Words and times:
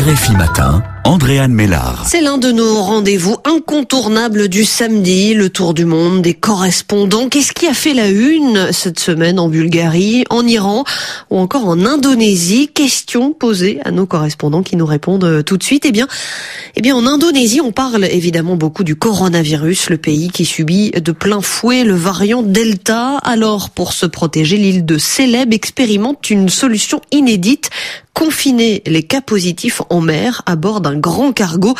RFI 0.00 0.32
Matin, 0.32 0.82
Andréane 1.04 1.52
Mélard. 1.52 2.06
C'est 2.06 2.20
l'un 2.20 2.38
de 2.38 2.52
nos 2.52 2.82
rendez-vous 2.82 3.36
incontournables 3.44 4.48
du 4.48 4.64
samedi, 4.64 5.34
le 5.34 5.48
tour 5.48 5.74
du 5.74 5.84
monde 5.84 6.22
des 6.22 6.34
correspondants. 6.34 7.28
Qu'est-ce 7.28 7.52
qui 7.52 7.66
a 7.66 7.74
fait 7.74 7.94
la 7.94 8.08
une 8.08 8.70
cette 8.72 9.00
semaine 9.00 9.38
en 9.38 9.48
Bulgarie, 9.48 10.24
en 10.30 10.46
Iran 10.46 10.84
ou 11.30 11.38
encore 11.38 11.66
en 11.66 11.84
Indonésie? 11.84 12.68
Question 12.68 13.32
posée 13.32 13.80
à 13.84 13.90
nos 13.90 14.06
correspondants 14.06 14.62
qui 14.62 14.76
nous 14.76 14.86
répondent 14.86 15.42
tout 15.44 15.56
de 15.56 15.62
suite. 15.62 15.84
Eh 15.86 15.92
bien, 15.92 16.06
eh 16.76 16.82
bien, 16.82 16.94
en 16.94 17.06
Indonésie, 17.06 17.60
on 17.60 17.72
parle 17.72 18.04
évidemment 18.04 18.56
beaucoup 18.56 18.84
du 18.84 18.94
coronavirus, 18.94 19.90
le 19.90 19.98
pays 19.98 20.30
qui 20.30 20.44
subit 20.44 20.90
de 20.90 21.12
plein 21.12 21.40
fouet 21.40 21.82
le 21.82 21.94
variant 21.94 22.42
Delta. 22.42 23.16
Alors, 23.22 23.70
pour 23.70 23.94
se 23.94 24.06
protéger, 24.06 24.58
l'île 24.58 24.84
de 24.84 24.98
Célèbes 24.98 25.54
expérimente 25.54 26.30
une 26.30 26.48
solution 26.48 27.00
inédite 27.10 27.70
confiner 28.20 28.82
les 28.86 29.02
cas 29.02 29.22
positifs 29.22 29.80
en 29.88 30.00
mer 30.02 30.42
à 30.44 30.54
bord 30.56 30.82
d'un 30.82 30.89
grand 30.96 31.32
cargo. 31.32 31.74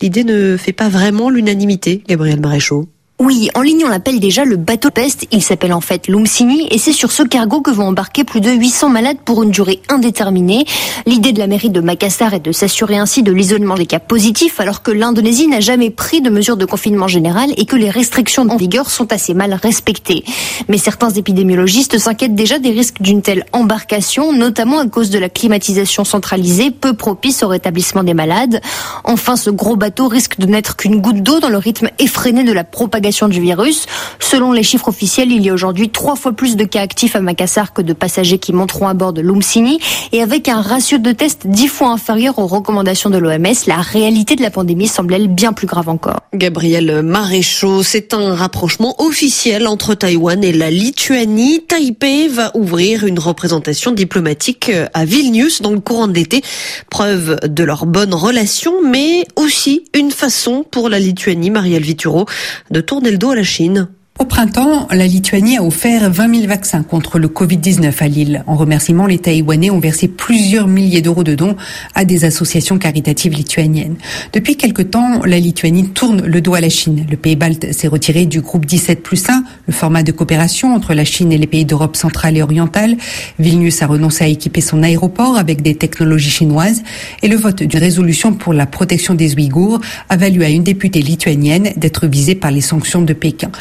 L'idée 0.00 0.24
ne 0.24 0.56
fait 0.56 0.72
pas 0.72 0.88
vraiment 0.88 1.30
l'unanimité, 1.30 2.02
Gabriel 2.08 2.40
Maréchaux. 2.40 2.88
Oui, 3.20 3.50
en 3.56 3.62
ligne 3.62 3.84
on 3.84 3.88
l'appelle 3.88 4.20
déjà 4.20 4.44
le 4.44 4.56
bateau 4.56 4.92
peste, 4.92 5.26
il 5.32 5.42
s'appelle 5.42 5.72
en 5.72 5.80
fait 5.80 6.06
l'Umsini 6.06 6.68
et 6.70 6.78
c'est 6.78 6.92
sur 6.92 7.10
ce 7.10 7.24
cargo 7.24 7.60
que 7.60 7.72
vont 7.72 7.88
embarquer 7.88 8.22
plus 8.22 8.40
de 8.40 8.48
800 8.48 8.90
malades 8.90 9.16
pour 9.24 9.42
une 9.42 9.50
durée 9.50 9.80
indéterminée. 9.88 10.64
L'idée 11.04 11.32
de 11.32 11.40
la 11.40 11.48
mairie 11.48 11.70
de 11.70 11.80
Makassar 11.80 12.32
est 12.34 12.38
de 12.38 12.52
s'assurer 12.52 12.96
ainsi 12.96 13.24
de 13.24 13.32
l'isolement 13.32 13.74
des 13.74 13.86
cas 13.86 13.98
positifs 13.98 14.60
alors 14.60 14.84
que 14.84 14.92
l'Indonésie 14.92 15.48
n'a 15.48 15.58
jamais 15.58 15.90
pris 15.90 16.20
de 16.20 16.30
mesures 16.30 16.56
de 16.56 16.64
confinement 16.64 17.08
général 17.08 17.50
et 17.56 17.64
que 17.64 17.74
les 17.74 17.90
restrictions 17.90 18.46
en 18.48 18.56
vigueur 18.56 18.88
sont 18.88 19.12
assez 19.12 19.34
mal 19.34 19.52
respectées. 19.52 20.22
Mais 20.68 20.78
certains 20.78 21.10
épidémiologistes 21.10 21.98
s'inquiètent 21.98 22.36
déjà 22.36 22.60
des 22.60 22.70
risques 22.70 23.02
d'une 23.02 23.22
telle 23.22 23.46
embarcation, 23.52 24.32
notamment 24.32 24.78
à 24.78 24.86
cause 24.86 25.10
de 25.10 25.18
la 25.18 25.28
climatisation 25.28 26.04
centralisée 26.04 26.70
peu 26.70 26.92
propice 26.92 27.42
au 27.42 27.48
rétablissement 27.48 28.04
des 28.04 28.14
malades. 28.14 28.60
Enfin, 29.02 29.34
ce 29.34 29.50
gros 29.50 29.74
bateau 29.74 30.06
risque 30.06 30.38
de 30.38 30.46
n'être 30.46 30.76
qu'une 30.76 31.00
goutte 31.00 31.24
d'eau 31.24 31.40
dans 31.40 31.48
le 31.48 31.58
rythme 31.58 31.88
effréné 31.98 32.44
de 32.44 32.52
la 32.52 32.62
propagation 32.62 33.07
du 33.08 33.40
virus. 33.40 33.86
Selon 34.20 34.52
les 34.52 34.62
chiffres 34.62 34.88
officiels, 34.88 35.32
il 35.32 35.42
y 35.42 35.48
a 35.48 35.54
aujourd'hui 35.54 35.88
trois 35.88 36.14
fois 36.14 36.32
plus 36.32 36.56
de 36.56 36.64
cas 36.64 36.82
actifs 36.82 37.16
à 37.16 37.20
Makassar 37.20 37.72
que 37.72 37.80
de 37.80 37.94
passagers 37.94 38.38
qui 38.38 38.52
monteront 38.52 38.86
à 38.86 38.94
bord 38.94 39.12
de 39.12 39.22
l'Umsini. 39.22 39.80
Et 40.12 40.22
avec 40.22 40.48
un 40.48 40.60
ratio 40.60 40.98
de 40.98 41.10
tests 41.12 41.46
dix 41.46 41.68
fois 41.68 41.88
inférieur 41.88 42.38
aux 42.38 42.46
recommandations 42.46 43.08
de 43.08 43.16
l'OMS, 43.16 43.54
la 43.66 43.78
réalité 43.78 44.36
de 44.36 44.42
la 44.42 44.50
pandémie 44.50 44.88
semble 44.88 45.14
elle 45.14 45.28
bien 45.28 45.54
plus 45.54 45.66
grave 45.66 45.88
encore. 45.88 46.20
Gabriel 46.34 47.02
Maréchaux, 47.02 47.82
c'est 47.82 48.12
un 48.12 48.34
rapprochement 48.34 48.94
officiel 49.02 49.66
entre 49.66 49.94
Taïwan 49.94 50.44
et 50.44 50.52
la 50.52 50.70
Lituanie. 50.70 51.62
Taipei 51.66 52.28
va 52.28 52.54
ouvrir 52.54 53.04
une 53.04 53.18
représentation 53.18 53.92
diplomatique 53.92 54.70
à 54.92 55.04
Vilnius 55.06 55.62
dans 55.62 55.72
le 55.72 55.80
courant 55.80 56.08
de 56.08 56.12
l'été. 56.12 56.42
Preuve 56.90 57.38
de 57.42 57.64
leur 57.64 57.86
bonne 57.86 58.12
relation, 58.12 58.82
mais 58.84 59.24
aussi 59.36 59.84
une 59.94 60.10
façon 60.10 60.64
pour 60.70 60.90
la 60.90 60.98
Lituanie, 60.98 61.50
Marielle 61.50 61.82
Vituro, 61.82 62.26
de 62.70 62.80
tourner 62.80 62.97
tourner 62.98 63.12
le 63.12 63.18
dos 63.18 63.30
à 63.30 63.36
la 63.36 63.44
Chine. 63.44 63.88
Au 64.20 64.24
printemps, 64.24 64.88
la 64.90 65.06
Lituanie 65.06 65.58
a 65.58 65.62
offert 65.62 66.10
20 66.10 66.34
000 66.34 66.48
vaccins 66.48 66.82
contre 66.82 67.20
le 67.20 67.28
Covid-19 67.28 67.92
à 68.00 68.08
Lille. 68.08 68.42
En 68.48 68.56
remerciement, 68.56 69.06
les 69.06 69.18
Taïwanais 69.18 69.70
ont 69.70 69.78
versé 69.78 70.08
plusieurs 70.08 70.66
milliers 70.66 71.02
d'euros 71.02 71.22
de 71.22 71.36
dons 71.36 71.54
à 71.94 72.04
des 72.04 72.24
associations 72.24 72.78
caritatives 72.78 73.32
lituaniennes. 73.32 73.94
Depuis 74.32 74.56
quelque 74.56 74.82
temps, 74.82 75.24
la 75.24 75.38
Lituanie 75.38 75.90
tourne 75.90 76.26
le 76.26 76.40
dos 76.40 76.54
à 76.54 76.60
la 76.60 76.68
Chine. 76.68 77.06
Le 77.08 77.16
pays 77.16 77.36
balte 77.36 77.72
s'est 77.72 77.86
retiré 77.86 78.26
du 78.26 78.40
groupe 78.40 78.66
17 78.66 79.04
plus 79.04 79.30
1, 79.30 79.44
le 79.68 79.72
format 79.72 80.02
de 80.02 80.10
coopération 80.10 80.74
entre 80.74 80.94
la 80.94 81.04
Chine 81.04 81.30
et 81.30 81.38
les 81.38 81.46
pays 81.46 81.64
d'Europe 81.64 81.94
centrale 81.94 82.36
et 82.36 82.42
orientale. 82.42 82.96
Vilnius 83.38 83.82
a 83.82 83.86
renoncé 83.86 84.24
à 84.24 84.26
équiper 84.26 84.60
son 84.60 84.82
aéroport 84.82 85.38
avec 85.38 85.62
des 85.62 85.76
technologies 85.76 86.30
chinoises 86.30 86.82
et 87.22 87.28
le 87.28 87.36
vote 87.36 87.62
d'une 87.62 87.78
résolution 87.78 88.34
pour 88.34 88.52
la 88.52 88.66
protection 88.66 89.14
des 89.14 89.36
Ouïghours 89.36 89.80
a 90.08 90.16
valu 90.16 90.42
à 90.42 90.48
une 90.48 90.64
députée 90.64 91.02
lituanienne 91.02 91.70
d'être 91.76 92.08
visée 92.08 92.34
par 92.34 92.50
les 92.50 92.62
sanctions 92.62 93.02
de 93.02 93.12
Pékin. 93.12 93.52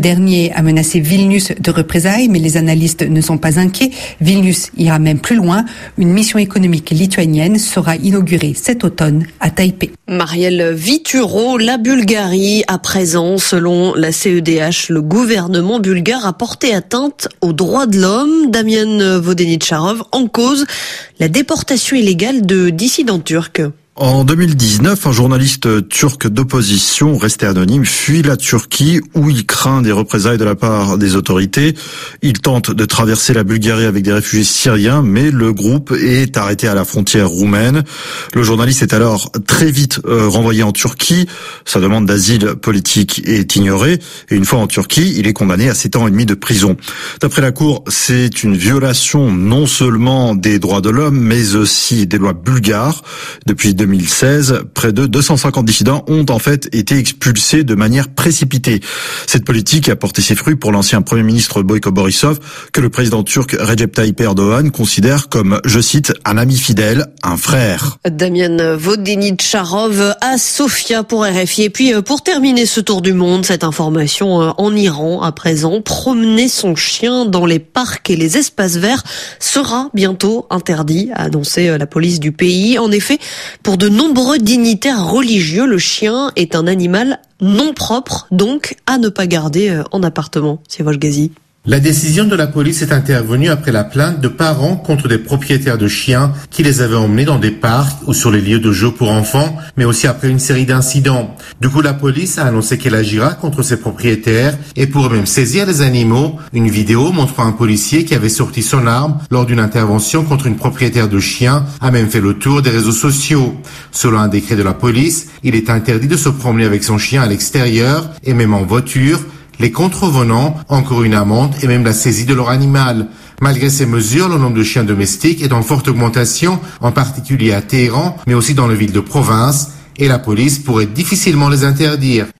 Dernier 0.00 0.52
a 0.54 0.62
menacé 0.62 1.00
Vilnius 1.00 1.52
de 1.58 1.70
représailles, 1.70 2.28
mais 2.28 2.38
les 2.38 2.56
analystes 2.56 3.02
ne 3.02 3.20
sont 3.20 3.38
pas 3.38 3.58
inquiets. 3.58 3.90
Vilnius 4.20 4.70
ira 4.76 4.98
même 4.98 5.18
plus 5.18 5.36
loin. 5.36 5.64
Une 5.96 6.10
mission 6.10 6.38
économique 6.38 6.90
lituanienne 6.90 7.58
sera 7.58 7.96
inaugurée 7.96 8.54
cet 8.54 8.84
automne 8.84 9.26
à 9.40 9.50
Taipei. 9.50 9.92
Marielle 10.08 10.72
Vituro, 10.72 11.58
la 11.58 11.76
Bulgarie, 11.76 12.62
à 12.68 12.78
présent, 12.78 13.38
selon 13.38 13.94
la 13.94 14.12
CEDH, 14.12 14.88
le 14.88 15.02
gouvernement 15.02 15.80
bulgare 15.80 16.26
a 16.26 16.32
porté 16.32 16.74
atteinte 16.74 17.28
aux 17.40 17.52
droits 17.52 17.86
de 17.86 18.00
l'homme. 18.00 18.50
Damien 18.50 19.18
Vodenitcharov 19.18 20.02
en 20.12 20.26
cause 20.26 20.66
la 21.20 21.28
déportation 21.28 21.96
illégale 21.96 22.46
de 22.46 22.70
dissidents 22.70 23.18
turcs. 23.18 23.60
En 24.00 24.22
2019, 24.22 25.08
un 25.08 25.10
journaliste 25.10 25.88
turc 25.88 26.28
d'opposition 26.28 27.18
resté 27.18 27.46
anonyme 27.46 27.84
fuit 27.84 28.22
la 28.22 28.36
Turquie 28.36 29.00
où 29.16 29.28
il 29.28 29.44
craint 29.44 29.82
des 29.82 29.90
représailles 29.90 30.38
de 30.38 30.44
la 30.44 30.54
part 30.54 30.98
des 30.98 31.16
autorités. 31.16 31.74
Il 32.22 32.34
tente 32.34 32.70
de 32.70 32.84
traverser 32.84 33.34
la 33.34 33.42
Bulgarie 33.42 33.86
avec 33.86 34.04
des 34.04 34.12
réfugiés 34.12 34.44
syriens, 34.44 35.02
mais 35.02 35.32
le 35.32 35.52
groupe 35.52 35.92
est 36.00 36.36
arrêté 36.36 36.68
à 36.68 36.76
la 36.76 36.84
frontière 36.84 37.28
roumaine. 37.28 37.82
Le 38.34 38.44
journaliste 38.44 38.82
est 38.82 38.94
alors 38.94 39.32
très 39.48 39.72
vite 39.72 40.00
euh, 40.06 40.28
renvoyé 40.28 40.62
en 40.62 40.70
Turquie. 40.70 41.26
Sa 41.64 41.80
demande 41.80 42.06
d'asile 42.06 42.54
politique 42.54 43.22
est 43.26 43.56
ignorée 43.56 43.98
et 44.28 44.36
une 44.36 44.44
fois 44.44 44.60
en 44.60 44.68
Turquie, 44.68 45.14
il 45.16 45.26
est 45.26 45.32
condamné 45.32 45.68
à 45.70 45.74
7 45.74 45.96
ans 45.96 46.06
et 46.06 46.12
demi 46.12 46.24
de 46.24 46.34
prison. 46.34 46.76
D'après 47.20 47.42
la 47.42 47.50
Cour, 47.50 47.82
c'est 47.88 48.44
une 48.44 48.56
violation 48.56 49.32
non 49.32 49.66
seulement 49.66 50.36
des 50.36 50.60
droits 50.60 50.82
de 50.82 50.90
l'homme, 50.90 51.18
mais 51.18 51.56
aussi 51.56 52.06
des 52.06 52.18
lois 52.18 52.32
bulgares. 52.32 53.02
Depuis 53.44 53.74
2016, 53.88 54.64
près 54.74 54.92
de 54.92 55.06
250 55.06 55.64
dissidents 55.64 56.04
ont 56.08 56.26
en 56.28 56.38
fait 56.38 56.68
été 56.72 56.98
expulsés 56.98 57.64
de 57.64 57.74
manière 57.74 58.08
précipitée. 58.08 58.80
Cette 59.26 59.46
politique 59.46 59.88
a 59.88 59.96
porté 59.96 60.20
ses 60.20 60.34
fruits 60.34 60.56
pour 60.56 60.72
l'ancien 60.72 61.00
Premier 61.00 61.22
ministre 61.22 61.62
Boyko 61.62 61.90
Borisov, 61.90 62.38
que 62.72 62.82
le 62.82 62.90
président 62.90 63.22
turc 63.22 63.56
Recep 63.58 63.94
Tayyip 63.94 64.20
Erdogan 64.20 64.70
considère 64.70 65.30
comme, 65.30 65.58
je 65.64 65.80
cite, 65.80 66.12
un 66.26 66.36
ami 66.36 66.58
fidèle, 66.58 67.06
un 67.22 67.38
frère. 67.38 67.96
Damien 68.06 68.76
Vodinitcharov 68.76 70.14
à 70.20 70.36
Sofia 70.36 71.02
pour 71.02 71.24
RFI. 71.24 71.62
Et 71.62 71.70
puis 71.70 71.94
euh, 71.94 72.02
pour 72.02 72.22
terminer 72.22 72.66
ce 72.66 72.80
tour 72.80 73.00
du 73.00 73.14
monde, 73.14 73.46
cette 73.46 73.64
information 73.64 74.42
euh, 74.42 74.50
en 74.58 74.76
Iran 74.76 75.22
à 75.22 75.32
présent, 75.32 75.80
promener 75.80 76.48
son 76.48 76.76
chien 76.76 77.24
dans 77.24 77.46
les 77.46 77.58
parcs 77.58 78.10
et 78.10 78.16
les 78.16 78.36
espaces 78.36 78.76
verts 78.76 79.02
sera 79.38 79.88
bientôt 79.94 80.46
interdit, 80.50 81.10
a 81.14 81.22
annoncé 81.22 81.68
euh, 81.68 81.78
la 81.78 81.86
police 81.86 82.20
du 82.20 82.32
pays. 82.32 82.78
En 82.78 82.90
effet, 82.90 83.18
pour 83.62 83.77
de 83.78 83.88
nombreux 83.88 84.38
dignitaires 84.38 85.06
religieux, 85.06 85.64
le 85.64 85.78
chien 85.78 86.32
est 86.34 86.56
un 86.56 86.66
animal 86.66 87.20
non 87.40 87.72
propre, 87.74 88.26
donc 88.32 88.74
à 88.86 88.98
ne 88.98 89.08
pas 89.08 89.28
garder 89.28 89.70
euh, 89.70 89.84
en 89.92 90.02
appartement. 90.02 90.60
C'est 90.66 90.82
Volgazi. 90.82 91.30
La 91.70 91.80
décision 91.80 92.24
de 92.24 92.34
la 92.34 92.46
police 92.46 92.80
est 92.80 92.92
intervenue 92.92 93.50
après 93.50 93.72
la 93.72 93.84
plainte 93.84 94.22
de 94.22 94.28
parents 94.28 94.74
contre 94.74 95.06
des 95.06 95.18
propriétaires 95.18 95.76
de 95.76 95.86
chiens 95.86 96.32
qui 96.48 96.62
les 96.62 96.80
avaient 96.80 96.96
emmenés 96.96 97.26
dans 97.26 97.38
des 97.38 97.50
parcs 97.50 97.98
ou 98.06 98.14
sur 98.14 98.30
les 98.30 98.40
lieux 98.40 98.58
de 98.58 98.72
jeux 98.72 98.90
pour 98.90 99.10
enfants, 99.10 99.54
mais 99.76 99.84
aussi 99.84 100.06
après 100.06 100.30
une 100.30 100.38
série 100.38 100.64
d'incidents. 100.64 101.36
Du 101.60 101.68
coup, 101.68 101.82
la 101.82 101.92
police 101.92 102.38
a 102.38 102.46
annoncé 102.46 102.78
qu'elle 102.78 102.94
agira 102.94 103.34
contre 103.34 103.62
ses 103.62 103.76
propriétaires 103.76 104.56
et 104.76 104.86
pourrait 104.86 105.14
même 105.14 105.26
saisir 105.26 105.66
les 105.66 105.82
animaux. 105.82 106.36
Une 106.54 106.70
vidéo 106.70 107.12
montrant 107.12 107.44
un 107.44 107.52
policier 107.52 108.06
qui 108.06 108.14
avait 108.14 108.30
sorti 108.30 108.62
son 108.62 108.86
arme 108.86 109.18
lors 109.30 109.44
d'une 109.44 109.60
intervention 109.60 110.24
contre 110.24 110.46
une 110.46 110.56
propriétaire 110.56 111.10
de 111.10 111.20
chiens 111.20 111.66
a 111.82 111.90
même 111.90 112.08
fait 112.08 112.22
le 112.22 112.32
tour 112.32 112.62
des 112.62 112.70
réseaux 112.70 112.92
sociaux. 112.92 113.54
Selon 113.92 114.20
un 114.20 114.28
décret 114.28 114.56
de 114.56 114.62
la 114.62 114.72
police, 114.72 115.26
il 115.42 115.54
est 115.54 115.68
interdit 115.68 116.08
de 116.08 116.16
se 116.16 116.30
promener 116.30 116.64
avec 116.64 116.82
son 116.82 116.96
chien 116.96 117.20
à 117.20 117.26
l'extérieur 117.26 118.08
et 118.24 118.32
même 118.32 118.54
en 118.54 118.62
voiture 118.62 119.20
les 119.58 119.72
contrevenants 119.72 120.56
encore 120.68 121.02
une 121.02 121.14
amende 121.14 121.54
et 121.62 121.66
même 121.66 121.84
la 121.84 121.92
saisie 121.92 122.26
de 122.26 122.34
leur 122.34 122.48
animal. 122.48 123.08
Malgré 123.40 123.70
ces 123.70 123.86
mesures, 123.86 124.28
le 124.28 124.38
nombre 124.38 124.56
de 124.56 124.62
chiens 124.62 124.84
domestiques 124.84 125.42
est 125.42 125.52
en 125.52 125.62
forte 125.62 125.88
augmentation, 125.88 126.60
en 126.80 126.92
particulier 126.92 127.52
à 127.52 127.62
Téhéran, 127.62 128.16
mais 128.26 128.34
aussi 128.34 128.54
dans 128.54 128.68
les 128.68 128.76
villes 128.76 128.92
de 128.92 129.00
province, 129.00 129.72
et 129.96 130.08
la 130.08 130.18
police 130.18 130.58
pourrait 130.58 130.86
difficilement 130.86 131.48
les 131.48 131.64
interdire. 131.64 132.26